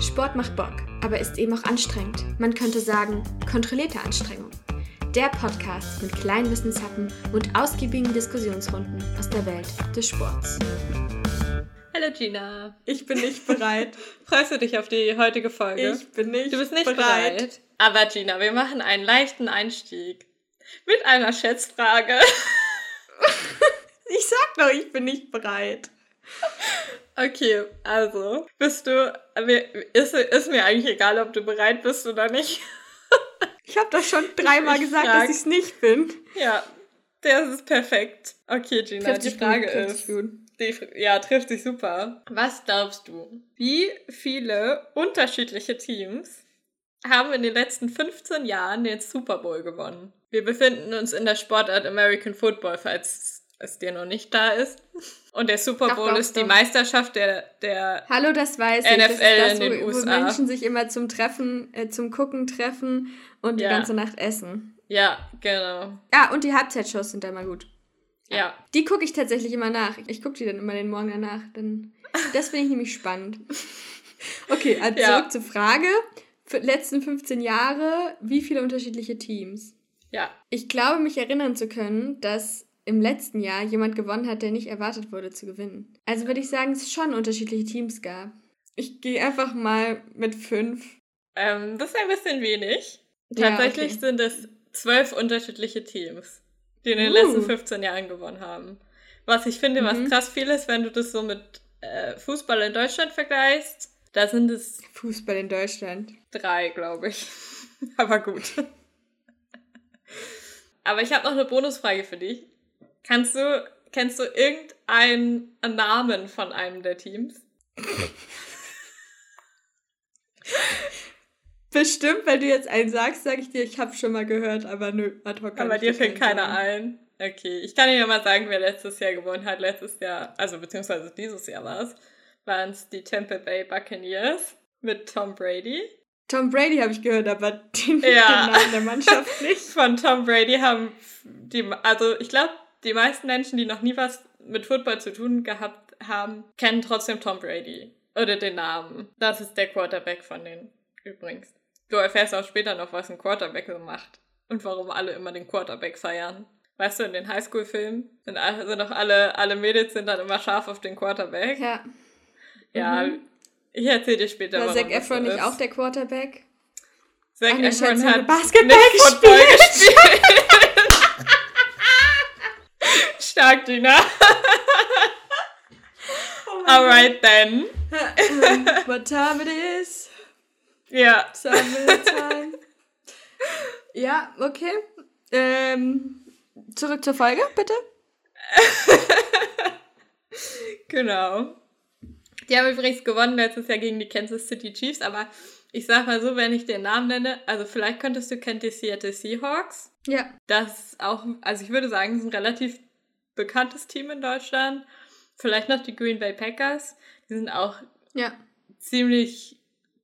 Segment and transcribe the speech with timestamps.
[0.00, 2.24] Sport macht Bock, aber ist eben auch anstrengend.
[2.38, 4.50] Man könnte sagen, kontrollierte Anstrengung.
[5.12, 9.66] Der Podcast mit kleinen Wissenshappen und ausgiebigen Diskussionsrunden aus der Welt
[9.96, 10.56] des Sports.
[11.92, 12.76] Hallo Gina.
[12.84, 13.96] Ich bin nicht bereit.
[14.24, 15.96] Freust du dich auf die heutige Folge?
[15.98, 16.52] Ich bin nicht bereit.
[16.52, 17.36] Du bist nicht bereit.
[17.36, 17.60] bereit.
[17.78, 20.26] Aber Gina, wir machen einen leichten Einstieg
[20.86, 22.14] mit einer Schätzfrage.
[24.10, 25.90] ich sag doch, ich bin nicht bereit.
[27.16, 29.12] Okay, also, bist du,
[29.92, 32.60] ist, ist mir eigentlich egal, ob du bereit bist oder nicht.
[33.64, 36.10] Ich habe doch schon dreimal gesagt, frag, dass ich es nicht bin.
[36.34, 36.64] Ja,
[37.20, 38.34] das ist perfekt.
[38.46, 40.08] Okay, Gina, trifft die Frage gut, ist,
[40.58, 42.22] die, ja, trifft sich super.
[42.30, 46.44] Was glaubst du, wie viele unterschiedliche Teams
[47.06, 50.14] haben in den letzten 15 Jahren den Super Bowl gewonnen?
[50.30, 54.82] Wir befinden uns in der Sportart American Football, falls es dir noch nicht da ist.
[55.32, 58.92] Und der Super Bowl doch, doch, ist die Meisterschaft der, der Hallo, das weiß NFL
[58.92, 59.18] ich.
[59.18, 60.00] Das in den wo, USA.
[60.00, 63.68] Wo Menschen sich immer zum Treffen, äh, zum Gucken treffen und ja.
[63.68, 64.78] die ganze Nacht essen.
[64.88, 65.98] Ja, genau.
[66.12, 67.66] Ja, und die Halbzeitshows sind da immer gut.
[68.30, 68.54] Ja.
[68.74, 69.96] Die gucke ich tatsächlich immer nach.
[70.06, 71.42] Ich gucke die dann immer den Morgen danach.
[71.54, 71.92] Dann,
[72.32, 73.38] das finde ich nämlich spannend.
[74.48, 75.18] Okay, also ja.
[75.18, 75.86] zurück zur Frage.
[76.44, 79.74] Für die letzten 15 Jahre, wie viele unterschiedliche Teams?
[80.10, 80.30] Ja.
[80.48, 84.66] Ich glaube, mich erinnern zu können, dass im letzten Jahr jemand gewonnen hat, der nicht
[84.66, 85.92] erwartet wurde zu gewinnen.
[86.06, 88.32] Also würde ich sagen, es schon unterschiedliche Teams gab.
[88.76, 90.86] Ich gehe einfach mal mit fünf.
[91.36, 93.04] Ähm, das ist ein bisschen wenig.
[93.36, 94.06] Tatsächlich ja, okay.
[94.06, 96.40] sind es zwölf unterschiedliche Teams,
[96.86, 97.14] die in den uh.
[97.14, 98.78] letzten 15 Jahren gewonnen haben.
[99.26, 100.08] Was ich finde, was mhm.
[100.08, 101.42] krass viel ist, wenn du das so mit
[101.82, 104.80] äh, Fußball in Deutschland vergleichst, da sind es.
[104.94, 106.14] Fußball in Deutschland.
[106.30, 107.26] Drei, glaube ich.
[107.98, 108.54] Aber gut.
[110.84, 112.46] Aber ich habe noch eine Bonusfrage für dich.
[113.08, 117.40] Kannst du, kennst du irgendeinen Namen von einem der Teams?
[121.72, 124.92] Bestimmt, wenn du jetzt einen sagst, sage ich dir, ich habe schon mal gehört, aber
[124.92, 126.98] nö, ad hoc Aber dir fällt keiner ein.
[127.18, 129.58] Okay, ich kann dir ja mal sagen, wer letztes Jahr gewonnen hat.
[129.58, 131.94] Letztes Jahr, also beziehungsweise dieses Jahr war es,
[132.44, 135.82] waren es die Tampa Bay Buccaneers mit Tom Brady.
[136.28, 138.44] Tom Brady habe ich gehört, aber den, ja.
[138.44, 139.60] den Namen der Mannschaft nicht.
[139.60, 140.92] Von Tom Brady haben
[141.24, 142.50] die, also ich glaube,
[142.84, 147.20] die meisten Menschen, die noch nie was mit Football zu tun gehabt haben, kennen trotzdem
[147.20, 147.92] Tom Brady.
[148.14, 149.08] Oder den Namen.
[149.18, 150.72] Das ist der Quarterback von denen,
[151.04, 151.54] übrigens.
[151.88, 154.20] Du erfährst auch später noch, was ein Quarterback so macht.
[154.48, 156.46] Und warum alle immer den Quarterback feiern.
[156.78, 160.68] Weißt du, in den Highschool-Filmen sind, sind auch alle, alle Mädels sind dann immer scharf
[160.68, 161.58] auf den Quarterback.
[161.58, 161.84] Ja.
[162.72, 163.20] Ja, mhm.
[163.72, 166.44] ich erzähl dir später, War Zac Efron nicht auch der Quarterback?
[167.34, 170.47] Zac Efron hat Basketball nicht Football gespielt.
[173.38, 173.94] Stark, Gina.
[176.48, 177.68] oh Alright then.
[178.86, 180.10] What time it is?
[180.90, 181.26] Ja.
[181.32, 182.58] Summertime.
[183.94, 184.72] ja, okay.
[185.30, 186.26] Ähm,
[186.74, 187.74] zurück zur Folge, bitte.
[190.88, 191.54] genau.
[192.48, 195.28] Die haben übrigens gewonnen letztes Jahr gegen die Kansas City Chiefs, aber
[195.70, 198.72] ich sag mal so, wenn ich den Namen nenne, also vielleicht könntest du kennt die
[198.72, 199.92] Seattle Seahawks.
[200.08, 200.28] Ja.
[200.48, 202.80] Das auch, also ich würde sagen, ist ein relativ
[203.38, 204.84] bekanntes Team in Deutschland.
[205.36, 206.96] Vielleicht noch die Green Bay Packers.
[207.30, 207.76] Die sind auch
[208.12, 208.32] ja.
[208.78, 209.60] ziemlich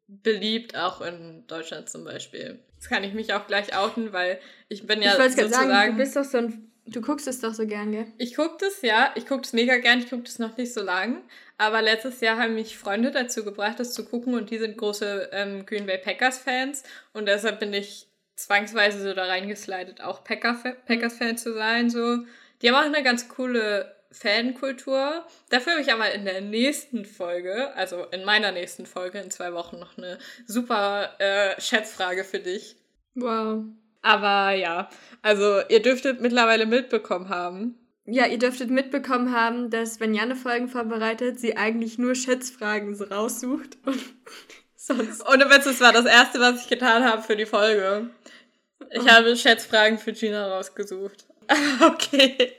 [0.07, 2.61] beliebt, auch in Deutschland zum Beispiel.
[2.79, 5.69] Das kann ich mich auch gleich outen, weil ich bin ja ich sozusagen...
[5.69, 6.71] Sagen, du bist doch so ein...
[6.87, 8.07] Du guckst es doch so gern, gell?
[8.19, 9.11] Ich gucke das, ja.
[9.15, 10.01] Ich gucke das mega gern.
[10.01, 11.23] Ich gucke das noch nicht so lang.
[11.57, 14.35] Aber letztes Jahr haben mich Freunde dazu gebracht, das zu gucken.
[14.35, 16.83] Und die sind große ähm, Green Bay Packers-Fans.
[17.15, 18.07] Und deshalb bin ich
[18.37, 21.89] zwangsweise so da reingeslidet, auch Packers-Fan zu sein.
[21.89, 22.19] So
[22.65, 25.27] die haben auch eine ganz coole Fankultur.
[25.51, 29.53] Dafür habe ich aber in der nächsten Folge, also in meiner nächsten Folge in zwei
[29.53, 32.77] Wochen, noch eine super äh, Schätzfrage für dich.
[33.15, 33.65] Wow.
[34.01, 34.89] Aber ja,
[35.21, 37.79] also ihr dürftet mittlerweile mitbekommen haben.
[38.07, 43.77] Ja, ihr dürftet mitbekommen haben, dass wenn Janne Folgen vorbereitet, sie eigentlich nur Schätzfragen raussucht
[43.85, 44.03] und
[44.75, 45.29] sonst.
[45.29, 48.09] Ohne Witz, das war das erste, was ich getan habe für die Folge.
[48.91, 49.09] Ich oh.
[49.09, 51.27] habe Schätzfragen für Gina rausgesucht.
[51.81, 52.53] okay.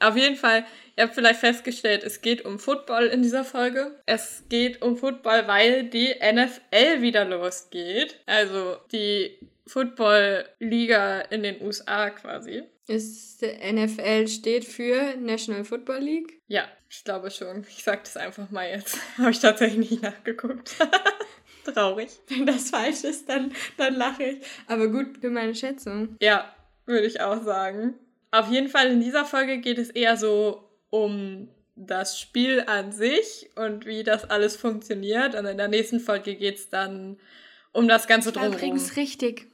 [0.00, 0.64] Auf jeden Fall,
[0.96, 3.98] ihr habt vielleicht festgestellt, es geht um Football in dieser Folge.
[4.06, 8.20] Es geht um Football, weil die NFL wieder losgeht.
[8.26, 12.64] Also die Football-Liga in den USA quasi.
[12.86, 16.42] Ist NFL steht für National Football League?
[16.48, 17.64] Ja, ich glaube schon.
[17.68, 18.98] Ich sag das einfach mal jetzt.
[19.18, 20.76] Habe ich tatsächlich nicht nachgeguckt.
[21.64, 22.10] Traurig.
[22.28, 24.46] Wenn das falsch ist, dann, dann lache ich.
[24.66, 26.16] Aber gut für meine Schätzung.
[26.20, 26.54] Ja,
[26.86, 27.94] würde ich auch sagen.
[28.30, 33.50] Auf jeden Fall in dieser Folge geht es eher so um das Spiel an sich
[33.56, 35.34] und wie das alles funktioniert.
[35.34, 37.18] Und in der nächsten Folge geht es dann
[37.72, 38.54] um das Ganze drumherum.
[38.56, 39.46] Übrigens richtig.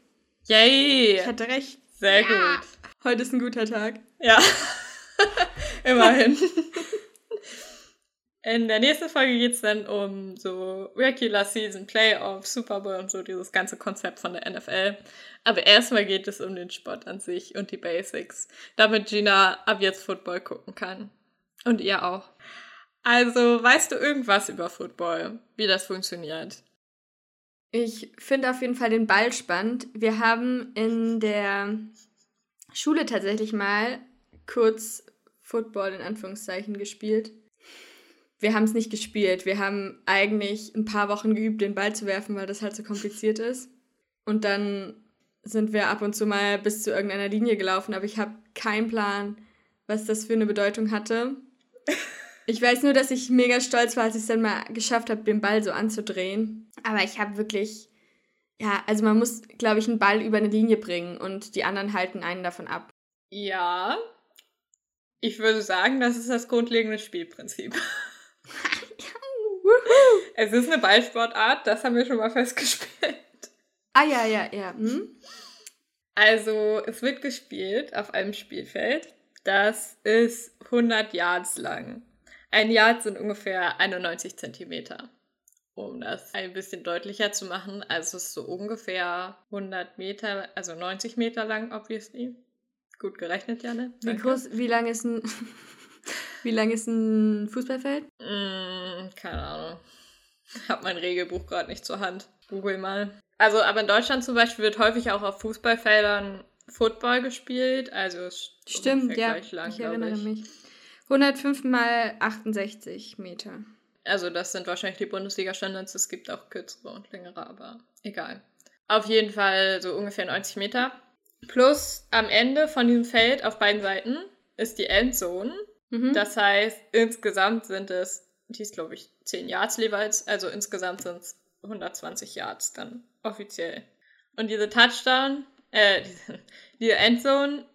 [0.47, 1.17] Yay!
[1.17, 1.79] Ich hatte recht.
[1.99, 2.27] Sehr Ja.
[2.27, 2.67] gut.
[3.05, 4.01] Heute ist ein guter Tag.
[4.21, 4.39] Ja.
[5.85, 6.37] Immerhin.
[8.43, 13.11] In der nächsten Folge geht es dann um so Regular Season, Playoffs, Super Bowl und
[13.11, 14.97] so dieses ganze Konzept von der NFL.
[15.45, 19.83] Aber erstmal geht es um den Sport an sich und die Basics, damit Gina ab
[19.83, 21.11] jetzt Football gucken kann.
[21.67, 22.31] Und ihr auch.
[23.03, 26.63] Also, weißt du irgendwas über Football, wie das funktioniert?
[27.73, 29.87] Ich finde auf jeden Fall den Ball spannend.
[29.93, 31.79] Wir haben in der
[32.73, 34.01] Schule tatsächlich mal
[34.47, 35.05] kurz
[35.41, 37.33] Football in Anführungszeichen gespielt.
[38.41, 39.47] Wir haben es nicht gespielt.
[39.47, 42.83] Wir haben eigentlich ein paar Wochen geübt, den Ball zu werfen, weil das halt so
[42.83, 43.71] kompliziert ist.
[44.25, 44.95] Und dann
[45.43, 48.89] sind wir ab und zu mal bis zu irgendeiner Linie gelaufen, aber ich habe keinen
[48.89, 49.37] Plan,
[49.87, 51.37] was das für eine Bedeutung hatte.
[52.47, 55.23] Ich weiß nur, dass ich mega stolz war, als ich es dann mal geschafft habe,
[55.23, 56.71] den Ball so anzudrehen.
[56.83, 57.91] Aber ich habe wirklich,
[58.61, 61.93] ja, also man muss, glaube ich, einen Ball über eine Linie bringen und die anderen
[61.93, 62.91] halten einen davon ab.
[63.31, 63.99] Ja.
[65.21, 67.75] Ich würde sagen, das ist das grundlegende Spielprinzip.
[70.35, 73.17] Es ist eine Ballsportart, das haben wir schon mal festgestellt.
[73.93, 74.73] Ah ja, ja, ja.
[74.73, 75.17] Hm?
[76.15, 79.13] Also, es wird gespielt auf einem Spielfeld.
[79.45, 82.03] Das ist 100 Yards lang.
[82.51, 85.11] Ein Yard sind ungefähr 91 Zentimeter.
[85.75, 90.75] Um das ein bisschen deutlicher zu machen, also es ist so ungefähr 100 Meter, also
[90.75, 92.35] 90 Meter lang, obviously.
[92.99, 93.95] Gut gerechnet, Janne.
[94.01, 94.23] Wie Danke.
[94.23, 95.23] groß, wie lang ist ein,
[96.43, 98.05] wie lang ist ein Fußballfeld?
[98.19, 99.79] Mm, keine Ahnung.
[100.69, 102.29] Hab mein Regelbuch gerade nicht zur Hand.
[102.49, 103.11] Google mal.
[103.39, 107.93] Also, aber in Deutschland zum Beispiel wird häufig auch auf Fußballfeldern Football gespielt.
[107.93, 110.23] Also es ist Stimmt, ja, lang, ich erinnere ich.
[110.23, 110.45] mich.
[111.05, 113.65] 105 mal 68 Meter.
[114.05, 115.95] Also das sind wahrscheinlich die Bundesliga-Standards.
[115.95, 118.43] Es gibt auch kürzere und längere, aber egal.
[118.89, 120.93] Auf jeden Fall so ungefähr 90 Meter.
[121.49, 124.17] Plus am Ende von diesem Feld auf beiden Seiten
[124.57, 125.55] ist die Endzone.
[125.91, 126.13] Mhm.
[126.13, 131.19] Das heißt, insgesamt sind es, die ist glaube ich 10 Yards jeweils, also insgesamt sind
[131.21, 133.83] es 120 Yards dann offiziell.
[134.37, 136.39] Und diese Touchdown, äh, diese,
[136.81, 137.67] diese Endzone,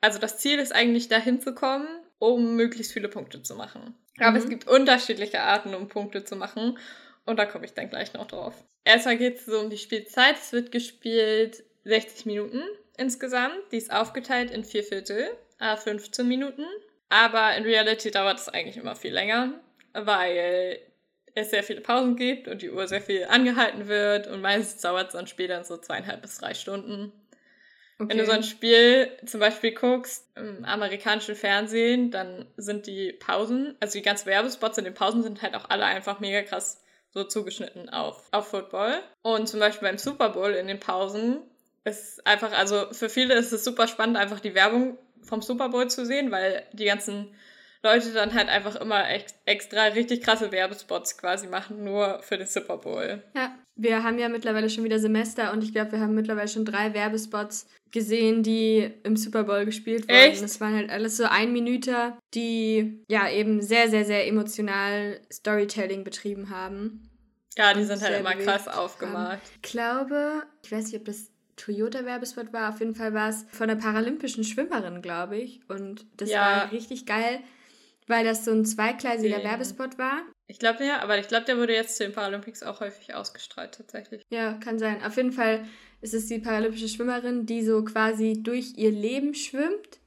[0.00, 1.86] also das Ziel ist eigentlich dahin zu kommen,
[2.18, 3.94] um möglichst viele Punkte zu machen.
[4.18, 4.36] Aber Mhm.
[4.36, 6.78] es gibt unterschiedliche Arten, um Punkte zu machen.
[7.26, 8.54] Und da komme ich dann gleich noch drauf.
[8.84, 10.36] Erstmal geht es so um die Spielzeit.
[10.36, 12.62] Es wird gespielt 60 Minuten
[12.96, 13.58] insgesamt.
[13.72, 15.28] Die ist aufgeteilt in vier Viertel,
[15.58, 16.64] äh, 15 Minuten.
[17.08, 19.52] Aber in Reality dauert es eigentlich immer viel länger,
[19.92, 20.80] weil
[21.34, 24.26] es sehr viele Pausen gibt und die Uhr sehr viel angehalten wird.
[24.26, 27.12] Und meistens dauert so ein Spiel dann so zweieinhalb bis drei Stunden.
[27.98, 33.74] Wenn du so ein Spiel zum Beispiel guckst im amerikanischen Fernsehen, dann sind die Pausen,
[33.80, 37.24] also die ganzen Werbespots in den Pausen sind halt auch alle einfach mega krass so
[37.24, 39.02] zugeschnitten auf, auf Football.
[39.22, 41.40] Und zum Beispiel beim Super Bowl in den Pausen
[41.84, 45.88] ist einfach, also für viele ist es super spannend, einfach die Werbung vom Super Bowl
[45.88, 47.34] zu sehen, weil die ganzen
[47.82, 52.46] Leute dann halt einfach immer ex extra richtig krasse Werbespots quasi machen, nur für den
[52.46, 53.22] Super Bowl.
[53.34, 56.64] Ja, wir haben ja mittlerweile schon wieder Semester und ich glaube, wir haben mittlerweile schon
[56.64, 60.18] drei Werbespots gesehen, die im Super Bowl gespielt wurden.
[60.18, 60.42] Echt?
[60.42, 66.02] Das waren halt alles so ein Minute, die ja eben sehr, sehr, sehr emotional Storytelling
[66.02, 67.08] betrieben haben.
[67.56, 68.78] Ja, die sind halt immer krass haben.
[68.78, 69.40] aufgemalt.
[69.62, 73.68] Ich glaube, ich weiß nicht, ob das Toyota-Werbespot war, auf jeden Fall war es von
[73.70, 75.60] einer paralympischen Schwimmerin, glaube ich.
[75.68, 76.40] Und das Ja.
[76.40, 77.40] war richtig geil,
[78.06, 80.22] weil das so ein zweigleisiger Den- Werbespot war.
[80.48, 83.74] Ich glaube ja, aber ich glaube, der wurde jetzt zu den Paralympics auch häufig ausgestrahlt
[83.74, 84.22] tatsächlich.
[84.30, 85.02] Ja, kann sein.
[85.02, 85.64] Auf jeden Fall
[86.00, 89.98] ist es die paralympische Schwimmerin, die so quasi durch ihr Leben schwimmt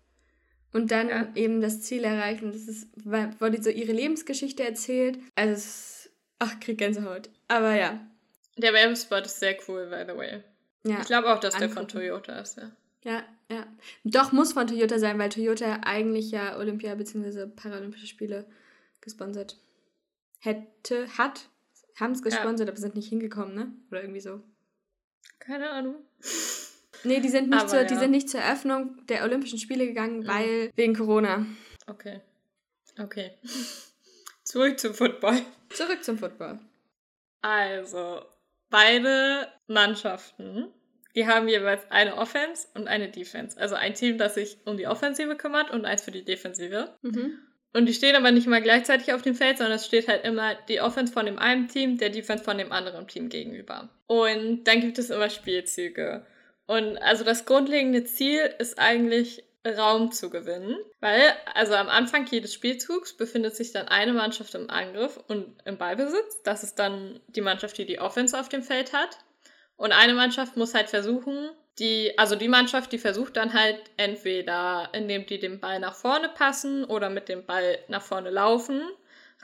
[0.71, 1.27] und dann Ja.
[1.35, 2.41] eben das Ziel erreicht.
[2.41, 5.19] Und das ist, die so ihre Lebensgeschichte erzählt.
[5.35, 7.29] Also, es ist, ach, krieg Gänsehaut.
[7.49, 7.99] Aber ja,
[8.57, 10.43] Der Werbespot ist sehr cool, by the way.
[10.83, 10.99] Ja.
[11.01, 11.87] Ich glaube auch, dass der von.
[11.87, 12.71] Toyota ist, ja.
[13.03, 13.65] Ja, ja.
[14.03, 17.47] Doch, muss von Toyota sein, weil Toyota eigentlich ja Olympia- bzw.
[17.47, 18.45] Paralympische Spiele
[19.01, 19.57] gesponsert
[20.39, 21.49] hätte, hat.
[21.99, 23.73] Haben es gesponsert, aber sind nicht hingekommen, ne?
[23.91, 24.41] Oder irgendwie so.
[25.39, 25.95] Keine Ahnung.
[27.03, 27.99] Nee, die sind nicht, Aber zur, die ja.
[27.99, 30.27] sind nicht zur Eröffnung der Olympischen Spiele gegangen, Mhm.
[30.27, 31.45] weil wegen Corona.
[31.87, 32.19] Okay.
[32.97, 33.31] Okay.
[34.43, 35.41] Zurück zum Football.
[35.69, 36.59] Zurück zum Football.
[37.41, 38.21] Also,
[38.69, 40.67] beide Mannschaften,
[41.15, 43.59] die haben jeweils eine Offense und eine Defense.
[43.59, 46.95] Also ein Team, das sich um die Offensive kümmert und eins für die Defensive.
[47.01, 47.39] Mhm.
[47.73, 50.55] Und die stehen aber nicht immer gleichzeitig auf dem Feld, sondern es steht halt immer
[50.67, 53.89] die Offense von dem einen Team, der Defense von dem anderen Team gegenüber.
[54.07, 56.25] Und dann gibt es immer Spielzüge.
[56.65, 59.43] Und also das grundlegende Ziel ist eigentlich
[59.77, 60.75] Raum zu gewinnen.
[60.99, 65.77] Weil, also am Anfang jedes Spielzugs befindet sich dann eine Mannschaft im Angriff und im
[65.77, 66.41] Ballbesitz.
[66.43, 69.17] Das ist dann die Mannschaft, die die Offense auf dem Feld hat.
[69.75, 71.49] Und eine Mannschaft muss halt versuchen,
[71.79, 76.29] die, also die Mannschaft, die versucht dann halt entweder, indem die den Ball nach vorne
[76.29, 78.81] passen oder mit dem Ball nach vorne laufen,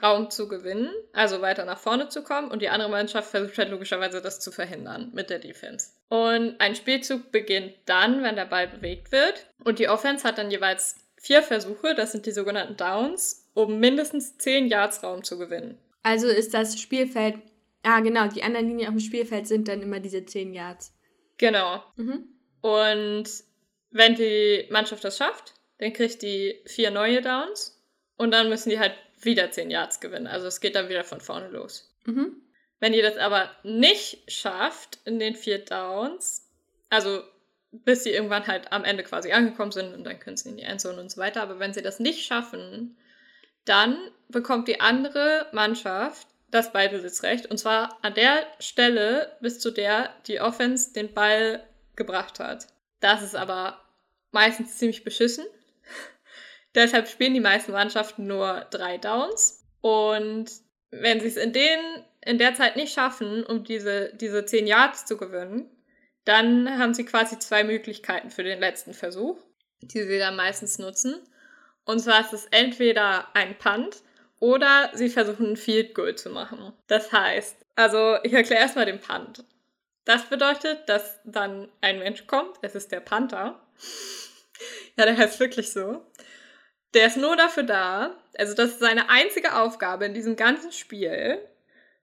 [0.02, 2.52] Raum zu gewinnen, also weiter nach vorne zu kommen.
[2.52, 5.92] Und die andere Mannschaft versucht halt logischerweise das zu verhindern mit der Defense.
[6.10, 9.48] Und ein Spielzug beginnt dann, wenn der Ball bewegt wird.
[9.64, 14.38] Und die Offense hat dann jeweils vier Versuche, das sind die sogenannten Downs, um mindestens
[14.38, 15.80] zehn Yards Raum zu gewinnen.
[16.04, 17.38] Also ist das Spielfeld,
[17.84, 20.94] ah genau, die anderen Linien auf dem Spielfeld sind dann immer diese zehn Yards.
[21.38, 21.84] Genau.
[21.96, 22.28] Mhm.
[22.62, 23.26] Und
[23.92, 27.82] wenn die Mannschaft das schafft, dann kriegt die vier neue Downs
[28.18, 30.28] und dann müssen die halt wieder 10 Yards gewinnen.
[30.28, 31.94] Also es geht dann wieder von vorne los.
[32.06, 32.42] Mhm.
[32.80, 36.50] Wenn ihr das aber nicht schafft in den vier Downs,
[36.90, 37.24] also
[37.72, 40.64] bis sie irgendwann halt am Ende quasi angekommen sind und dann können sie in die
[40.64, 42.98] Endzone und so weiter, aber wenn sie das nicht schaffen,
[43.66, 43.98] dann
[44.30, 50.40] bekommt die andere Mannschaft das Ballbesitzrecht und zwar an der Stelle, bis zu der die
[50.40, 52.68] Offense den Ball gebracht hat.
[53.00, 53.82] Das ist aber
[54.32, 55.46] meistens ziemlich beschissen,
[56.76, 59.66] Deshalb spielen die meisten Mannschaften nur drei Downs.
[59.82, 60.52] Und
[60.92, 61.80] wenn sie es in, den,
[62.22, 65.70] in der Zeit nicht schaffen, um diese, diese zehn Yards zu gewinnen,
[66.26, 69.38] dann haben sie quasi zwei Möglichkeiten für den letzten Versuch,
[69.82, 71.16] die sie dann meistens nutzen.
[71.86, 74.02] Und zwar ist es entweder ein Punt
[74.40, 76.74] oder sie versuchen ein Field Goal zu machen.
[76.88, 79.46] Das heißt, also ich erkläre erstmal den Punt.
[80.04, 83.60] Das bedeutet, dass dann ein Mensch kommt, es ist der Panther.
[84.98, 86.06] ja, der heißt wirklich so.
[86.96, 91.38] Der ist nur dafür da, also das ist seine einzige Aufgabe in diesem ganzen Spiel,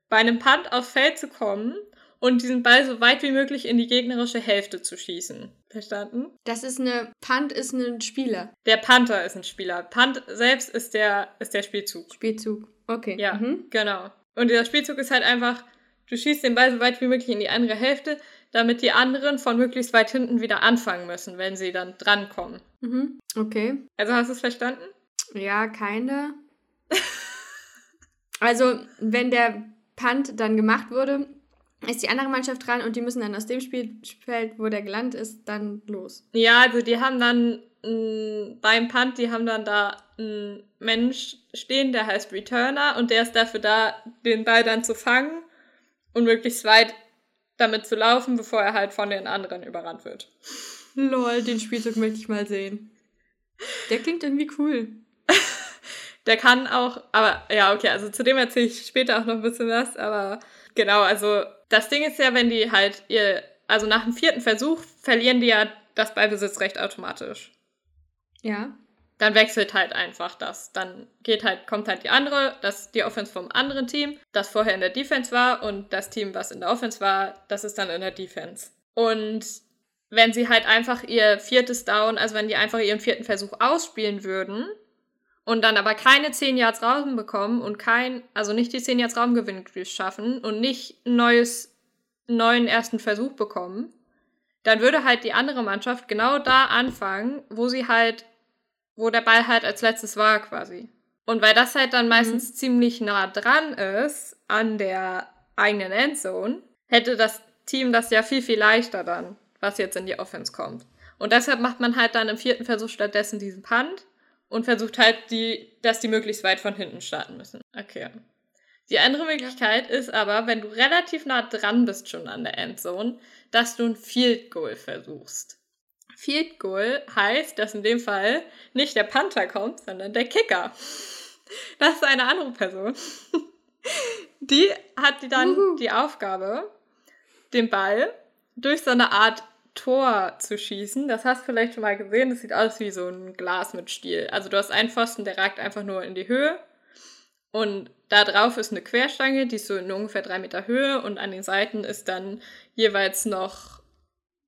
[0.08, 1.74] bei einem Punt aufs Feld zu kommen
[2.20, 5.50] und diesen Ball so weit wie möglich in die gegnerische Hälfte zu schießen.
[5.70, 6.26] Verstanden?
[6.44, 8.52] Das ist eine Punt ist ein Spieler.
[8.66, 9.82] Der Panther ist ein Spieler.
[9.82, 12.12] Punt selbst ist der ist der Spielzug.
[12.12, 12.68] Spielzug.
[12.86, 13.16] Okay.
[13.18, 13.70] Ja, mhm.
[13.70, 14.10] genau.
[14.34, 15.64] Und dieser Spielzug ist halt einfach,
[16.12, 18.18] du schießt den Ball so weit wie möglich in die andere Hälfte,
[18.52, 22.60] damit die anderen von möglichst weit hinten wieder anfangen müssen, wenn sie dann drankommen.
[22.82, 23.18] Mhm.
[23.34, 23.78] Okay.
[23.96, 24.82] Also hast du es verstanden?
[25.32, 26.34] Ja, keine.
[28.40, 29.62] also, wenn der
[29.96, 31.26] Punt dann gemacht wurde,
[31.88, 35.18] ist die andere Mannschaft dran und die müssen dann aus dem Spielfeld, wo der gelandet
[35.18, 36.28] ist, dann los.
[36.34, 41.92] Ja, also die haben dann mh, beim Punt, die haben dann da einen Mensch stehen,
[41.92, 43.94] der heißt Returner und der ist dafür da,
[44.26, 45.42] den Ball dann zu fangen
[46.14, 46.94] und möglichst weit
[47.56, 50.28] damit zu laufen, bevor er halt von den anderen überrannt wird.
[50.94, 52.90] Lol, den Spielzug möchte ich mal sehen.
[53.90, 54.88] Der klingt irgendwie cool.
[56.26, 59.42] Der kann auch, aber ja, okay, also zu dem erzähle ich später auch noch ein
[59.42, 60.38] bisschen was, aber
[60.74, 64.80] genau, also das Ding ist ja, wenn die halt ihr, also nach dem vierten Versuch
[65.00, 67.52] verlieren die ja das Ballbesitzrecht automatisch.
[68.42, 68.76] Ja.
[69.18, 70.72] Dann wechselt halt einfach das.
[70.72, 74.74] Dann geht halt, kommt halt die andere, das, die Offense vom anderen Team, das vorher
[74.74, 77.90] in der Defense war und das Team, was in der Offense war, das ist dann
[77.90, 78.70] in der Defense.
[78.94, 79.44] Und
[80.10, 84.24] wenn sie halt einfach ihr viertes Down, also wenn die einfach ihren vierten Versuch ausspielen
[84.24, 84.66] würden
[85.44, 89.16] und dann aber keine 10 Yards Raum bekommen und kein, also nicht die 10 Yards
[89.16, 91.74] Raumgewinn schaffen und nicht ein neues,
[92.26, 93.92] neuen ersten Versuch bekommen,
[94.62, 98.26] dann würde halt die andere Mannschaft genau da anfangen, wo sie halt,
[98.96, 100.88] wo der Ball halt als letztes war quasi.
[101.24, 102.54] Und weil das halt dann meistens mhm.
[102.54, 108.58] ziemlich nah dran ist an der eigenen Endzone, hätte das Team das ja viel, viel
[108.58, 110.84] leichter dann was jetzt in die Offense kommt.
[111.18, 114.04] Und deshalb macht man halt dann im vierten Versuch stattdessen diesen Punt
[114.48, 117.62] und versucht halt, die, dass die möglichst weit von hinten starten müssen.
[117.78, 118.10] Okay.
[118.90, 123.18] Die andere Möglichkeit ist aber, wenn du relativ nah dran bist schon an der Endzone,
[123.52, 125.58] dass du ein Field Goal versuchst.
[126.22, 130.70] Field Goal heißt, dass in dem Fall nicht der Panther kommt, sondern der Kicker.
[131.80, 132.94] Das ist eine andere Person.
[134.40, 135.76] Die hat dann Uhu.
[135.76, 136.70] die Aufgabe,
[137.52, 138.12] den Ball
[138.54, 139.42] durch so eine Art
[139.74, 141.08] Tor zu schießen.
[141.08, 142.30] Das hast du vielleicht schon mal gesehen.
[142.30, 144.28] Das sieht aus wie so ein Glas mit Stiel.
[144.30, 146.56] Also du hast einen Pfosten, der ragt einfach nur in die Höhe.
[147.50, 151.02] Und da drauf ist eine Querstange, die ist so in ungefähr drei Meter Höhe.
[151.02, 152.40] Und an den Seiten ist dann
[152.76, 153.81] jeweils noch,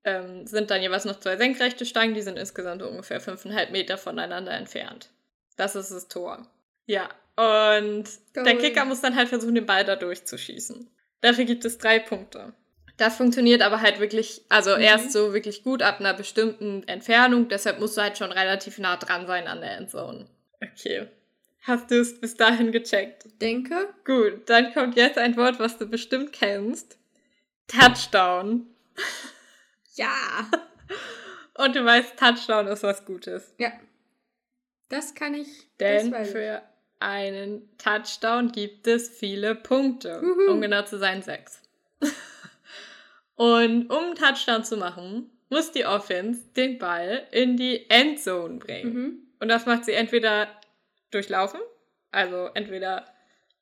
[0.04, 4.52] ähm, sind dann jeweils noch zwei senkrechte Stangen, die sind insgesamt ungefähr fünfeinhalb Meter voneinander
[4.52, 5.10] entfernt.
[5.56, 6.46] Das ist das Tor.
[6.86, 7.08] Ja.
[7.36, 8.04] Und
[8.36, 8.44] cool.
[8.44, 10.88] der Kicker muss dann halt versuchen, den Ball da durchzuschießen.
[11.20, 12.52] Dafür gibt es drei Punkte.
[12.96, 14.82] Das funktioniert aber halt wirklich, also mhm.
[14.82, 17.48] erst so wirklich gut ab einer bestimmten Entfernung.
[17.48, 20.26] Deshalb musst du halt schon relativ nah dran sein an der Endzone.
[20.62, 21.08] Okay.
[21.62, 23.24] Hast du es bis dahin gecheckt?
[23.40, 23.88] Denke.
[24.04, 26.98] Gut, dann kommt jetzt ein Wort, was du bestimmt kennst.
[27.68, 28.66] Touchdown.
[29.94, 30.50] Ja.
[31.56, 33.54] Und du weißt, Touchdown ist was Gutes.
[33.58, 33.72] Ja.
[34.88, 35.48] Das kann ich.
[35.80, 36.62] Denn für
[37.00, 40.20] einen Touchdown gibt es viele Punkte.
[40.22, 40.52] Uhu.
[40.52, 41.62] Um genau zu sein, sechs.
[43.36, 48.94] Und um einen Touchdown zu machen, muss die Offense den Ball in die Endzone bringen.
[48.94, 49.18] Mhm.
[49.40, 50.48] Und das macht sie entweder
[51.10, 51.60] durchlaufen,
[52.10, 53.06] also entweder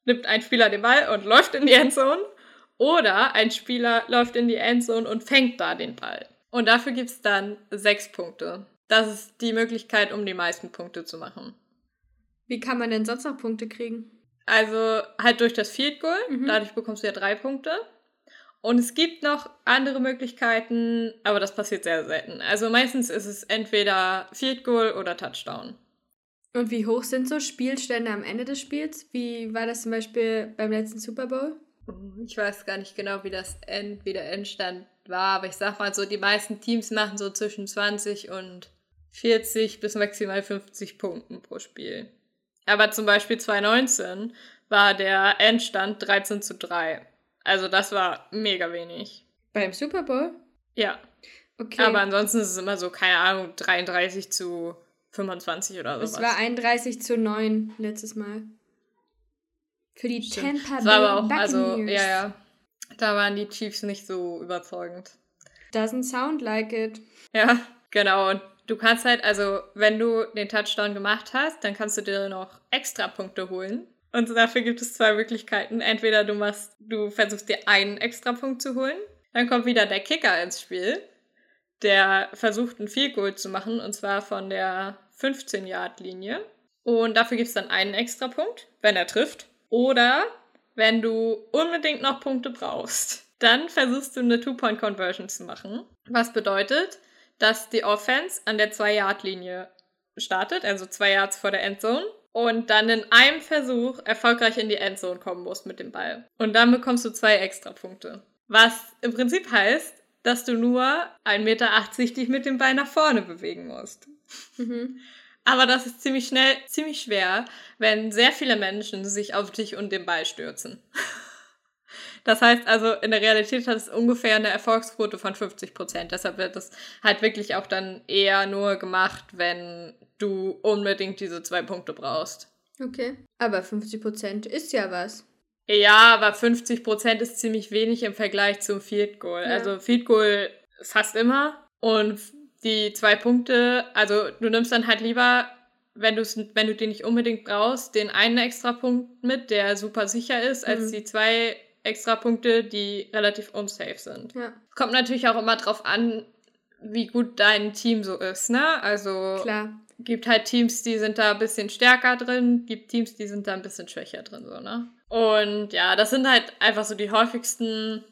[0.05, 2.25] nimmt ein Spieler den Ball und läuft in die Endzone,
[2.79, 6.27] oder ein Spieler läuft in die Endzone und fängt da den Ball.
[6.51, 8.67] Und dafür gibt es dann sechs Punkte.
[8.89, 11.55] Das ist die Möglichkeit, um die meisten Punkte zu machen.
[12.47, 14.11] Wie kann man denn sonst noch Punkte kriegen?
[14.45, 16.19] Also halt durch das Field Goal.
[16.29, 16.47] Mhm.
[16.47, 17.71] Dadurch bekommst du ja drei Punkte.
[18.61, 22.41] Und es gibt noch andere Möglichkeiten, aber das passiert sehr selten.
[22.43, 25.75] Also meistens ist es entweder Field Goal oder Touchdown.
[26.55, 29.09] Und wie hoch sind so Spielstände am Ende des Spiels?
[29.13, 31.57] Wie war das zum Beispiel beim letzten Super Bowl?
[32.25, 35.79] Ich weiß gar nicht genau, wie das End, wie der Endstand war, aber ich sag
[35.79, 38.71] mal so, die meisten Teams machen so zwischen 20 und
[39.13, 42.09] 40 bis maximal 50 Punkten pro Spiel.
[42.67, 44.33] Aber zum Beispiel 2019
[44.69, 47.05] war der Endstand 13 zu 3.
[47.45, 49.27] Also das war mega wenig.
[49.53, 50.33] Beim Super Bowl?
[50.77, 50.99] Ja.
[51.59, 51.83] Okay.
[51.83, 54.77] Aber ansonsten ist es immer so, keine Ahnung, 33 zu
[55.11, 56.13] 25 oder sowas.
[56.13, 58.43] Es war 31 zu 9 letztes Mal.
[59.95, 60.65] Für die Stimmt.
[60.67, 62.33] Tampa Bay war aber auch, also, ja, ja.
[62.99, 65.13] Da waren die Chiefs nicht so überzeugend.
[65.73, 67.01] Doesn't sound like it.
[67.33, 67.59] Ja,
[67.91, 68.31] genau.
[68.31, 72.29] Und du kannst halt, also, wenn du den Touchdown gemacht hast, dann kannst du dir
[72.29, 73.87] noch extra Punkte holen.
[74.13, 75.81] Und dafür gibt es zwei Möglichkeiten.
[75.81, 78.99] Entweder du machst, du versuchst dir einen extra Punkt zu holen,
[79.33, 81.03] dann kommt wieder der Kicker ins Spiel,
[81.81, 86.45] der versucht ein Field Goal zu machen und zwar von der 15-Yard-Linie.
[86.83, 89.47] Und dafür gibt es dann einen extra Punkt, wenn er trifft.
[89.73, 90.27] Oder
[90.75, 95.85] wenn du unbedingt noch Punkte brauchst, dann versuchst du eine Two-Point-Conversion zu machen.
[96.11, 96.99] Was bedeutet,
[97.39, 99.71] dass die Offense an der 2-Yard-Linie
[100.19, 104.77] startet, also zwei Yards vor der Endzone und dann in einem Versuch erfolgreich in die
[104.77, 106.29] Endzone kommen musst mit dem Ball.
[106.37, 108.23] Und dann bekommst du zwei extra Punkte.
[108.49, 110.85] Was im Prinzip heißt, dass du nur
[111.25, 114.07] 1,80 Meter dich mit dem Ball nach vorne bewegen musst.
[114.59, 115.01] Mhm.
[115.45, 117.45] Aber das ist ziemlich schnell, ziemlich schwer,
[117.79, 120.83] wenn sehr viele Menschen sich auf dich und den Ball stürzen.
[122.25, 126.13] Das heißt also, in der Realität hat es ungefähr eine Erfolgsquote von 50 Prozent.
[126.13, 126.71] Deshalb wird es
[127.03, 132.49] halt wirklich auch dann eher nur gemacht, wenn du unbedingt diese zwei Punkte brauchst.
[132.81, 133.17] Okay.
[133.39, 135.27] Aber 50 Prozent ist ja was.
[135.67, 139.43] Ja, aber 50 Prozent ist ziemlich wenig im Vergleich zum Field Goal.
[139.43, 139.51] Ja.
[139.51, 140.51] Also Field Goal
[140.83, 142.21] fast immer und
[142.65, 145.47] die zwei Punkte, also du nimmst dann halt lieber,
[145.95, 150.43] wenn, wenn du den nicht unbedingt brauchst, den einen extra Punkt mit, der super sicher
[150.43, 150.93] ist, als mhm.
[150.93, 154.35] die zwei extra Punkte, die relativ unsafe sind.
[154.35, 154.53] Ja.
[154.75, 156.25] Kommt natürlich auch immer drauf an,
[156.81, 158.83] wie gut dein Team so ist, ne?
[158.83, 159.81] Also Klar.
[159.99, 163.55] gibt halt Teams, die sind da ein bisschen stärker drin, gibt Teams, die sind da
[163.55, 164.89] ein bisschen schwächer drin, so, ne?
[165.09, 168.05] Und ja, das sind halt einfach so die häufigsten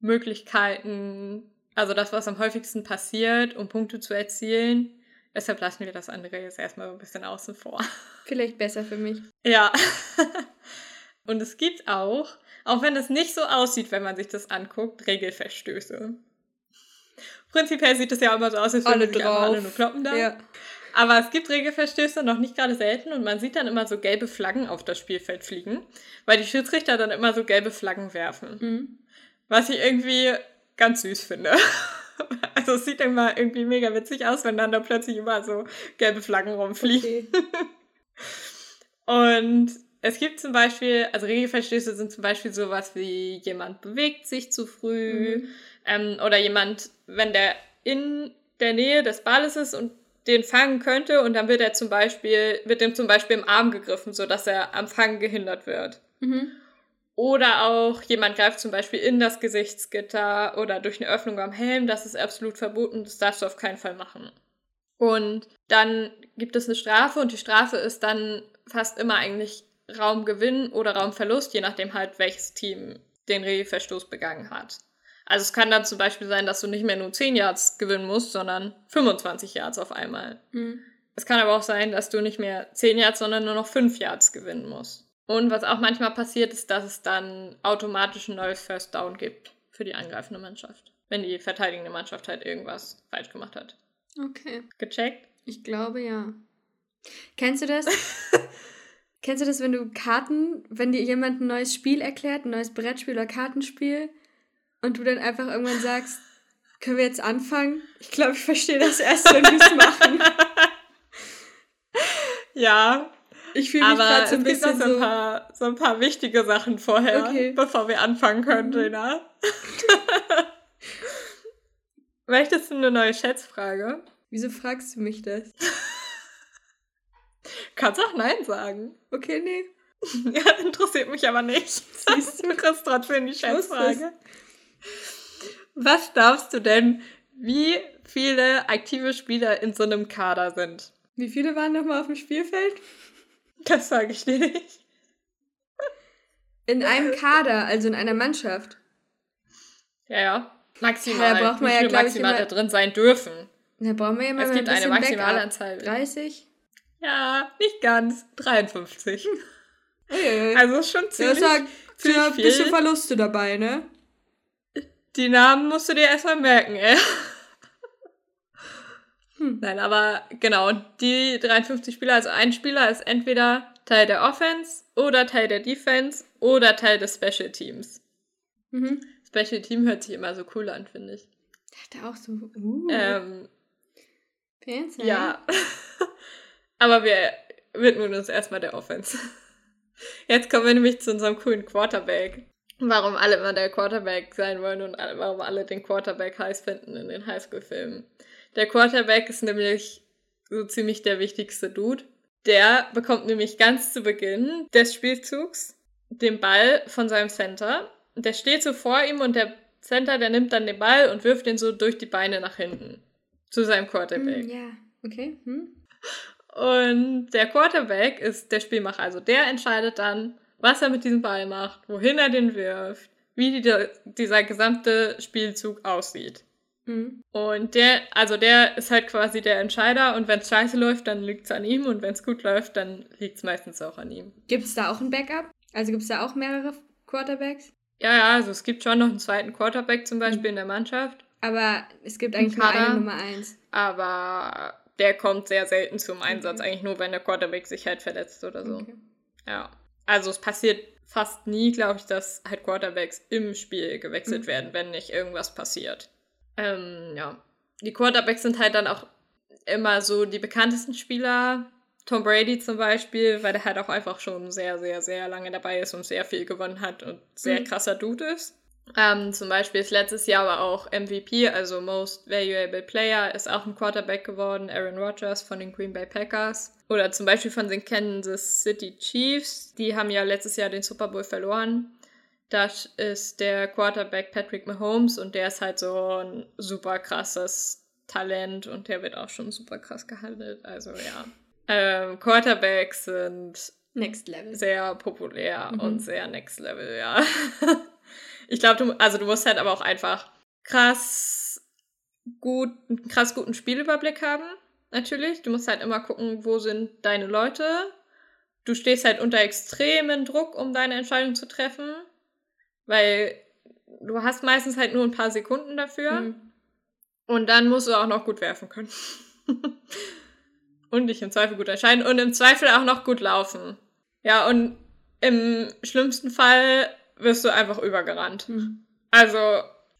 [0.00, 1.44] Möglichkeiten,
[1.80, 5.02] also das, was am häufigsten passiert, um Punkte zu erzielen.
[5.34, 7.84] Deshalb lassen wir das andere jetzt erstmal ein bisschen außen vor.
[8.24, 9.18] Vielleicht besser für mich.
[9.44, 9.72] Ja.
[11.26, 15.06] Und es gibt auch auch wenn es nicht so aussieht, wenn man sich das anguckt,
[15.06, 16.14] Regelverstöße.
[17.52, 20.14] Prinzipiell sieht es ja immer so aus, als würden sich alle nur kloppen da.
[20.14, 20.38] Ja.
[20.94, 24.28] Aber es gibt Regelverstöße, noch nicht gerade selten, und man sieht dann immer so gelbe
[24.28, 25.84] Flaggen auf das Spielfeld fliegen,
[26.26, 28.58] weil die Schiedsrichter dann immer so gelbe Flaggen werfen.
[28.60, 28.98] Mhm.
[29.48, 30.32] Was ich irgendwie
[30.76, 31.52] ganz süß finde.
[32.54, 35.64] Also es sieht immer irgendwie mega witzig aus, wenn dann da plötzlich immer so
[35.96, 37.26] gelbe Flaggen rumfliegen.
[37.28, 37.46] Okay.
[39.06, 39.70] und
[40.02, 44.66] es gibt zum Beispiel, also Regelverstöße sind zum Beispiel sowas wie jemand bewegt sich zu
[44.66, 45.48] früh mhm.
[45.86, 47.54] ähm, oder jemand, wenn der
[47.84, 49.92] in der Nähe des Balles ist und
[50.26, 53.70] den fangen könnte und dann wird er zum Beispiel, wird dem zum Beispiel im Arm
[53.70, 56.00] gegriffen, sodass er am Fangen gehindert wird.
[56.20, 56.52] Mhm.
[57.20, 61.86] Oder auch jemand greift zum Beispiel in das Gesichtsgitter oder durch eine Öffnung am Helm,
[61.86, 64.32] das ist absolut verboten, das darfst du auf keinen Fall machen.
[64.96, 69.64] Und dann gibt es eine Strafe und die Strafe ist dann fast immer eigentlich
[69.98, 74.78] Raumgewinn oder Raumverlust, je nachdem halt, welches Team den Regelverstoß begangen hat.
[75.26, 78.06] Also es kann dann zum Beispiel sein, dass du nicht mehr nur 10 Yards gewinnen
[78.06, 80.40] musst, sondern 25 Yards auf einmal.
[80.52, 80.80] Mhm.
[81.16, 83.98] Es kann aber auch sein, dass du nicht mehr 10 Yards, sondern nur noch 5
[83.98, 85.09] Yards gewinnen musst.
[85.30, 89.52] Und was auch manchmal passiert, ist, dass es dann automatisch ein neues First Down gibt
[89.70, 90.90] für die angreifende Mannschaft.
[91.08, 93.76] Wenn die verteidigende Mannschaft halt irgendwas falsch gemacht hat.
[94.20, 94.64] Okay.
[94.78, 95.28] Gecheckt?
[95.44, 96.32] Ich glaube ja.
[97.36, 97.86] Kennst du das?
[99.22, 102.74] Kennst du das, wenn du Karten, wenn dir jemand ein neues Spiel erklärt, ein neues
[102.74, 104.10] Brettspiel oder Kartenspiel
[104.82, 106.18] und du dann einfach irgendwann sagst,
[106.80, 107.82] Können wir jetzt anfangen?
[108.00, 110.22] Ich glaube, ich verstehe das erst, wenn wir es machen.
[112.54, 113.12] Ja.
[113.54, 114.84] Ich fühle mich gerade so ein bisschen so...
[114.84, 117.52] Ein paar, so ein paar wichtige Sachen vorher, okay.
[117.52, 118.72] bevor wir anfangen können, mhm.
[118.72, 119.20] Gina.
[122.26, 124.02] Möchtest du eine neue Schätzfrage?
[124.30, 125.42] Wieso fragst du mich das?
[127.74, 128.94] Kannst auch Nein sagen.
[129.10, 129.64] Okay, nee.
[130.30, 131.68] Ja, interessiert mich aber nicht.
[131.68, 132.48] Siehst du?
[132.48, 134.12] Du kriegst trotzdem die Schätzfrage.
[135.74, 140.92] Was darfst du denn, wie viele aktive Spieler in so einem Kader sind?
[141.16, 142.74] Wie viele waren nochmal auf dem Spielfeld?
[143.64, 144.80] Das sage ich dir nicht.
[146.66, 148.76] In einem Kader, also in einer Mannschaft.
[150.08, 150.60] Ja, ja.
[150.80, 151.34] Maximal.
[151.34, 153.32] Ja, da braucht man ja, maximal da drin sein dürfen.
[153.78, 155.78] Da brauchen wir ja mal Es gibt ein eine maximale Anzahl.
[155.78, 156.46] 30?
[157.00, 158.24] Ja, nicht ganz.
[158.36, 159.24] 53.
[159.24, 159.30] Hm.
[160.10, 160.56] Uiuiui.
[160.56, 163.82] Also ist schon ziemlich, ja, sag, ziemlich ein bisschen Verluste dabei, ne?
[165.16, 166.96] Die Namen musst du dir erstmal merken, ey.
[169.40, 169.58] Hm.
[169.62, 175.26] Nein, aber genau, die 53 Spieler, also ein Spieler ist entweder Teil der Offense oder
[175.26, 178.02] Teil der Defense oder Teil des Special Teams.
[178.70, 179.00] Mhm.
[179.26, 181.26] Special Team hört sich immer so cool an, finde ich.
[181.70, 182.88] Dachte auch so, uh.
[182.90, 183.48] Ähm,
[184.62, 185.06] Fancy.
[185.06, 185.44] Ja.
[186.78, 187.32] aber wir
[187.72, 189.16] widmen uns erstmal der Offense.
[190.28, 192.49] Jetzt kommen wir nämlich zu unserem coolen Quarterback.
[192.80, 197.08] Warum alle immer der Quarterback sein wollen und warum alle den Quarterback heiß finden in
[197.08, 198.04] den Highschool-Filmen.
[198.56, 200.02] Der Quarterback ist nämlich
[200.48, 202.04] so ziemlich der wichtigste Dude.
[202.46, 205.76] Der bekommt nämlich ganz zu Beginn des Spielzugs
[206.08, 207.90] den Ball von seinem Center.
[208.16, 211.46] Der steht so vor ihm und der Center, der nimmt dann den Ball und wirft
[211.46, 213.02] ihn so durch die Beine nach hinten.
[213.50, 214.44] Zu seinem Quarterback.
[214.44, 214.70] Mm, ja,
[215.04, 215.38] okay.
[215.44, 215.68] Hm.
[216.54, 219.02] Und der Quarterback ist der Spielmacher.
[219.02, 223.60] Also der entscheidet dann, was er mit diesem Ball macht, wohin er den wirft, wie
[223.60, 226.44] die, dieser gesamte Spielzug aussieht.
[226.86, 227.22] Mhm.
[227.32, 231.22] Und der, also der ist halt quasi der Entscheider und wenn es scheiße läuft, dann
[231.22, 234.10] liegt es an ihm und wenn es gut läuft, dann liegt es meistens auch an
[234.10, 234.32] ihm.
[234.48, 235.50] Gibt es da auch ein Backup?
[235.72, 236.72] Also gibt es da auch mehrere
[237.06, 237.72] Quarterbacks?
[238.00, 240.46] Ja, ja, also es gibt schon noch einen zweiten Quarterback zum Beispiel mhm.
[240.48, 241.24] in der Mannschaft.
[241.42, 243.58] Aber es gibt eigentlich nur eine Nummer eins.
[243.70, 246.68] Aber der kommt sehr selten zum Einsatz, okay.
[246.68, 248.78] eigentlich nur, wenn der Quarterback sich halt verletzt oder so.
[248.78, 248.94] Okay.
[249.46, 249.70] Ja.
[250.06, 254.46] Also es passiert fast nie, glaube ich, dass halt Quarterbacks im Spiel gewechselt mhm.
[254.46, 256.08] werden, wenn nicht irgendwas passiert.
[256.56, 257.42] Ähm, ja.
[257.80, 259.06] Die Quarterbacks sind halt dann auch
[259.66, 261.66] immer so die bekanntesten Spieler.
[262.06, 265.80] Tom Brady zum Beispiel, weil der halt auch einfach schon sehr, sehr, sehr lange dabei
[265.80, 267.64] ist und sehr viel gewonnen hat und sehr mhm.
[267.64, 268.56] krasser Dude ist.
[268.96, 273.66] Ähm, zum Beispiel ist letztes Jahr aber auch MVP, also Most Valuable Player, ist auch
[273.66, 276.72] ein Quarterback geworden, Aaron Rodgers von den Green Bay Packers.
[276.88, 279.74] Oder zum Beispiel von den Kansas City Chiefs.
[279.74, 281.92] Die haben ja letztes Jahr den Super Bowl verloren.
[282.48, 288.66] Das ist der Quarterback Patrick Mahomes und der ist halt so ein super krasses Talent
[288.66, 290.64] und der wird auch schon super krass gehandelt.
[290.64, 291.24] Also ja.
[291.68, 294.56] Ähm, Quarterbacks sind Next Level.
[294.56, 295.80] sehr populär mhm.
[295.80, 297.22] und sehr Next Level, ja.
[298.50, 300.28] ich glaube, du, also du musst halt aber auch einfach
[300.64, 301.62] krass
[302.40, 304.42] gut, einen krass guten Spielüberblick haben,
[304.90, 305.42] natürlich.
[305.42, 307.64] Du musst halt immer gucken, wo sind deine Leute.
[308.64, 311.94] Du stehst halt unter extremen Druck, um deine Entscheidung zu treffen.
[312.86, 313.36] Weil
[314.00, 316.20] du hast meistens halt nur ein paar Sekunden dafür.
[316.20, 316.34] Mhm.
[317.26, 318.90] Und dann musst du auch noch gut werfen können.
[320.90, 323.76] und dich im Zweifel gut entscheiden und im Zweifel auch noch gut laufen.
[324.24, 324.76] Ja, und
[325.20, 326.90] im schlimmsten Fall
[327.22, 328.48] wirst du einfach übergerannt.
[328.48, 328.86] Mhm.
[329.10, 329.38] Also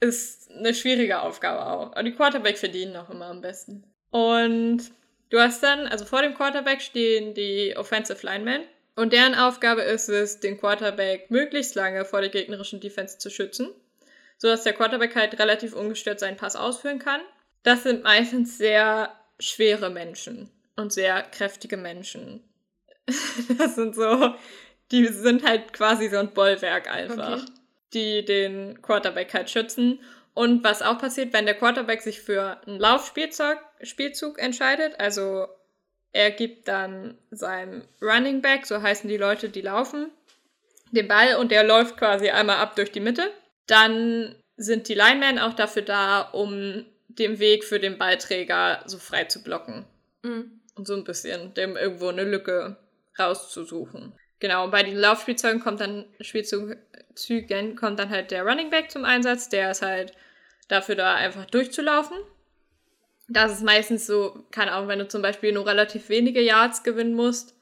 [0.00, 1.96] ist eine schwierige Aufgabe auch.
[1.96, 3.84] Und die Quarterback verdienen auch immer am besten.
[4.10, 4.90] Und
[5.30, 8.62] du hast dann, also vor dem Quarterback stehen die Offensive Linemen.
[8.96, 13.70] Und deren Aufgabe ist es, den Quarterback möglichst lange vor der gegnerischen Defense zu schützen,
[14.36, 17.20] sodass der Quarterback halt relativ ungestört seinen Pass ausführen kann.
[17.62, 22.44] Das sind meistens sehr schwere Menschen und sehr kräftige Menschen.
[23.58, 24.34] Das sind so,
[24.90, 27.52] die sind halt quasi so ein Bollwerk einfach, okay.
[27.92, 30.00] die den Quarterback halt schützen.
[30.34, 35.46] Und was auch passiert, wenn der Quarterback sich für einen Laufspielzug Spielzug entscheidet, also
[36.12, 40.10] er gibt dann seinem Running Back, so heißen die Leute, die laufen,
[40.90, 43.30] den Ball und der läuft quasi einmal ab durch die Mitte.
[43.66, 49.24] Dann sind die Linemen auch dafür da, um den Weg für den Ballträger so frei
[49.24, 49.84] zu blocken.
[50.22, 50.60] Mhm.
[50.74, 52.76] Und so ein bisschen dem irgendwo eine Lücke
[53.18, 54.12] rauszusuchen.
[54.40, 59.48] Genau, bei den Laufspielzeugen kommt dann Spielzügen kommt dann halt der Running Back zum Einsatz,
[59.48, 60.12] der ist halt
[60.68, 62.16] dafür da einfach durchzulaufen
[63.30, 67.14] das ist meistens so, keine Ahnung, wenn du zum Beispiel nur relativ wenige Yards gewinnen
[67.14, 67.54] musst,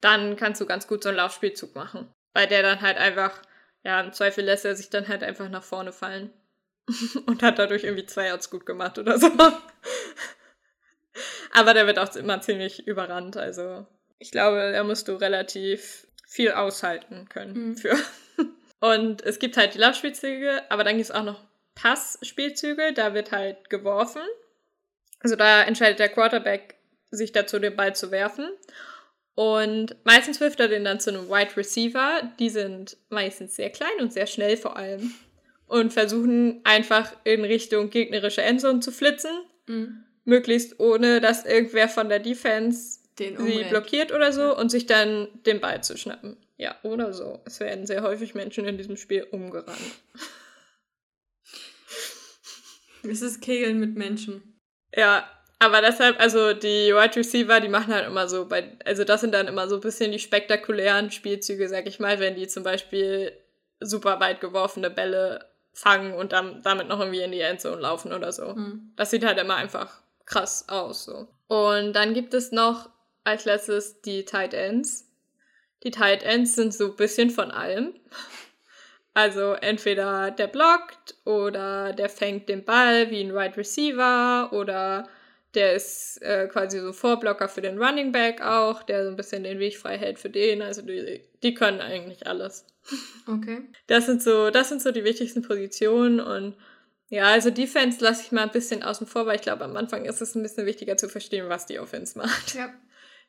[0.00, 2.08] dann kannst du ganz gut so einen Laufspielzug machen.
[2.32, 3.42] Weil der dann halt einfach,
[3.82, 6.32] ja, im Zweifel lässt er sich dann halt einfach nach vorne fallen.
[7.26, 9.28] und hat dadurch irgendwie zwei Outs gut gemacht oder so.
[11.52, 13.36] Aber der wird auch immer ziemlich überrannt.
[13.36, 13.84] Also
[14.20, 17.76] ich glaube, da musst du relativ viel aushalten können mhm.
[17.76, 17.98] für.
[18.80, 21.42] Und es gibt halt die Laufspielzüge, aber dann gibt es auch noch
[21.74, 22.92] Passspielzüge.
[22.94, 24.22] Da wird halt geworfen.
[25.18, 26.76] Also da entscheidet der Quarterback,
[27.10, 28.48] sich dazu den Ball zu werfen.
[29.34, 32.22] Und meistens wirft er den dann zu einem Wide Receiver.
[32.38, 35.12] Die sind meistens sehr klein und sehr schnell vor allem.
[35.66, 39.32] Und versuchen einfach in Richtung gegnerische Endzone zu flitzen.
[39.66, 40.04] Mhm.
[40.24, 42.99] Möglichst ohne, dass irgendwer von der Defense
[43.38, 46.36] sie blockiert oder so und sich dann den Ball zu schnappen.
[46.56, 47.40] Ja, oder so.
[47.44, 49.78] Es werden sehr häufig Menschen in diesem Spiel umgerannt.
[53.02, 54.58] Es ist Kegeln mit Menschen.
[54.94, 55.28] Ja,
[55.58, 59.32] aber deshalb, also die Wide Receiver, die machen halt immer so, bei, also das sind
[59.32, 63.32] dann immer so ein bisschen die spektakulären Spielzüge, sag ich mal, wenn die zum Beispiel
[63.80, 68.32] super weit geworfene Bälle fangen und dann damit noch irgendwie in die Endzone laufen oder
[68.32, 68.54] so.
[68.54, 68.92] Mhm.
[68.96, 71.28] Das sieht halt immer einfach krass aus, so.
[71.48, 72.88] Und dann gibt es noch
[73.30, 75.06] als letztes die Tight Ends.
[75.82, 77.94] Die Tight Ends sind so ein bisschen von allem.
[79.14, 85.08] Also entweder der blockt oder der fängt den Ball wie ein Wide Receiver oder
[85.54, 89.42] der ist äh, quasi so Vorblocker für den Running Back auch, der so ein bisschen
[89.42, 90.62] den Weg frei hält für den.
[90.62, 92.66] Also die, die können eigentlich alles.
[93.26, 93.62] Okay.
[93.88, 96.56] Das sind so, das sind so die wichtigsten Positionen und
[97.08, 100.04] ja, also Defense lasse ich mal ein bisschen außen vor, weil ich glaube, am Anfang
[100.04, 102.54] ist es ein bisschen wichtiger zu verstehen, was die Offense macht.
[102.54, 102.72] Ja.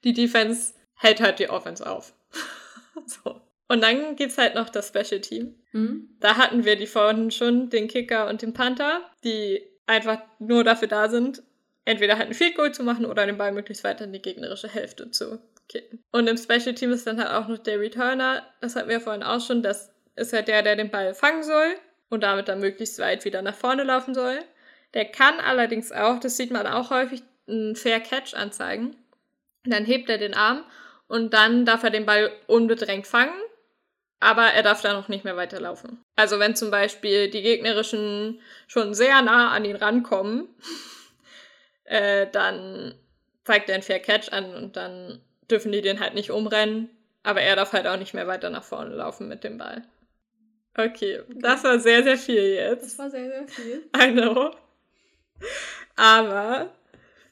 [0.03, 2.13] Die Defense hält halt die Offense auf.
[3.05, 3.41] so.
[3.67, 5.55] Und dann gibt es halt noch das Special Team.
[5.71, 6.09] Mhm.
[6.19, 10.87] Da hatten wir die vorhin schon, den Kicker und den Panther, die einfach nur dafür
[10.87, 11.43] da sind,
[11.85, 14.67] entweder halt ein Field Goal zu machen oder den Ball möglichst weiter in die gegnerische
[14.67, 16.03] Hälfte zu kicken.
[16.11, 19.23] Und im Special Team ist dann halt auch noch der Returner, das hatten wir vorhin
[19.23, 21.75] auch schon, das ist halt der, der den Ball fangen soll
[22.09, 24.39] und damit dann möglichst weit wieder nach vorne laufen soll.
[24.93, 28.95] Der kann allerdings auch, das sieht man auch häufig, einen Fair Catch anzeigen.
[29.65, 30.63] Dann hebt er den Arm
[31.07, 33.39] und dann darf er den Ball unbedrängt fangen,
[34.19, 36.03] aber er darf da noch nicht mehr weiterlaufen.
[36.15, 40.47] Also wenn zum Beispiel die gegnerischen schon sehr nah an ihn rankommen,
[41.83, 42.95] äh, dann
[43.43, 46.89] zeigt er einen Fair Catch an und dann dürfen die den halt nicht umrennen,
[47.23, 49.83] aber er darf halt auch nicht mehr weiter nach vorne laufen mit dem Ball.
[50.77, 51.35] Okay, okay.
[51.35, 52.85] das war sehr, sehr viel jetzt.
[52.85, 53.89] Das war sehr, sehr viel.
[53.97, 54.51] I know.
[55.97, 56.71] Aber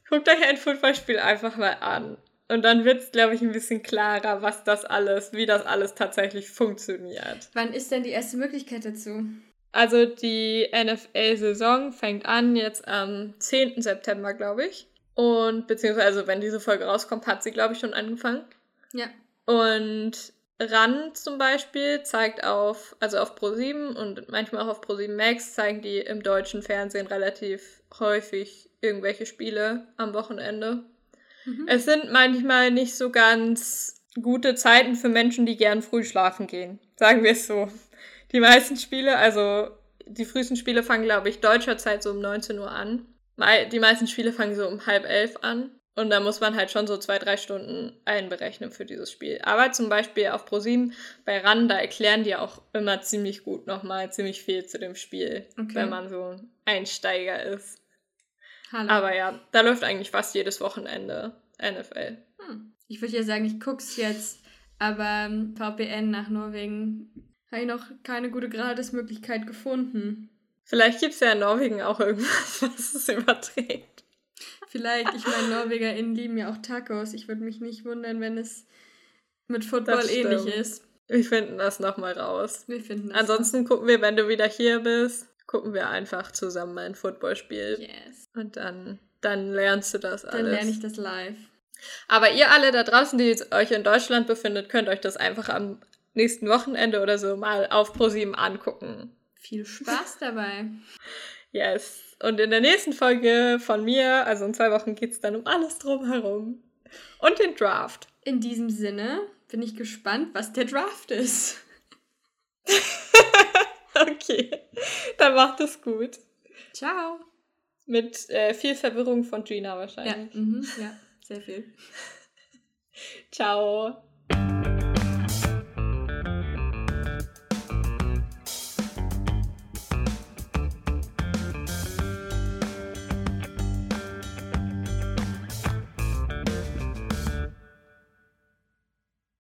[0.10, 2.18] guckt euch ein Footballspiel einfach mal an.
[2.48, 5.94] Und dann wird es, glaube ich, ein bisschen klarer, was das alles, wie das alles
[5.94, 7.50] tatsächlich funktioniert.
[7.54, 9.24] Wann ist denn die erste Möglichkeit dazu?
[9.72, 13.84] Also die NFL-Saison fängt an jetzt am 10.
[13.84, 14.88] September, glaube ich.
[15.14, 18.46] Und beziehungsweise, wenn diese Folge rauskommt, hat sie, glaube ich, schon angefangen.
[18.94, 19.08] Ja.
[19.46, 25.54] Und RAN zum Beispiel zeigt auf, also auf Pro7 und manchmal auch auf Pro7 Max,
[25.54, 30.84] zeigen die im deutschen Fernsehen relativ häufig irgendwelche Spiele am Wochenende.
[31.46, 31.66] Mhm.
[31.68, 36.80] Es sind manchmal nicht so ganz gute Zeiten für Menschen, die gern früh schlafen gehen.
[36.96, 37.70] Sagen wir es so.
[38.32, 39.70] Die meisten Spiele, also
[40.06, 43.06] die frühesten Spiele fangen, glaube ich, deutscher Zeit so um 19 Uhr an.
[43.72, 45.72] Die meisten Spiele fangen so um halb elf an.
[46.00, 49.42] Und da muss man halt schon so zwei, drei Stunden einberechnen für dieses Spiel.
[49.44, 50.94] Aber zum Beispiel auf ProSieben
[51.26, 55.46] bei RAN, da erklären die auch immer ziemlich gut nochmal ziemlich viel zu dem Spiel,
[55.60, 55.76] okay.
[55.76, 57.82] wenn man so ein Einsteiger ist.
[58.72, 58.90] Hallo.
[58.90, 62.18] Aber ja, da läuft eigentlich fast jedes Wochenende NFL.
[62.48, 62.72] Hm.
[62.88, 64.40] Ich würde ja sagen, ich guck's jetzt,
[64.78, 67.12] aber VPN nach Norwegen
[67.52, 70.30] habe ich noch keine gute Gratismöglichkeit gefunden.
[70.64, 74.06] Vielleicht gibt es ja in Norwegen auch irgendwas, was es überträgt.
[74.70, 77.14] Vielleicht, ich meine, NorwegerInnen lieben ja auch Tacos.
[77.14, 78.68] Ich würde mich nicht wundern, wenn es
[79.48, 80.84] mit Football ähnlich ist.
[81.08, 82.66] Wir finden das nochmal raus.
[82.68, 83.18] Wir finden das.
[83.18, 87.78] Ansonsten gucken wir, wenn du wieder hier bist, gucken wir einfach zusammen ein Footballspiel.
[87.80, 88.30] Yes.
[88.36, 90.44] Und dann, dann lernst du das alles.
[90.44, 91.38] Dann lerne ich das live.
[92.08, 95.82] Aber ihr alle da draußen, die euch in Deutschland befindet, könnt euch das einfach am
[96.14, 99.16] nächsten Wochenende oder so mal auf ProSieben angucken.
[99.34, 100.66] Viel Spaß dabei.
[101.52, 102.09] yes.
[102.22, 105.48] Und in der nächsten Folge von mir, also in zwei Wochen, geht es dann um
[105.48, 106.62] alles drumherum.
[107.20, 108.08] Und den Draft.
[108.24, 111.58] In diesem Sinne bin ich gespannt, was der Draft ist.
[113.96, 114.52] okay,
[115.18, 116.20] dann macht es gut.
[116.74, 117.20] Ciao.
[117.86, 120.34] Mit äh, viel Verwirrung von Gina wahrscheinlich.
[120.34, 121.74] Ja, mhm, ja sehr viel.
[123.32, 124.09] Ciao.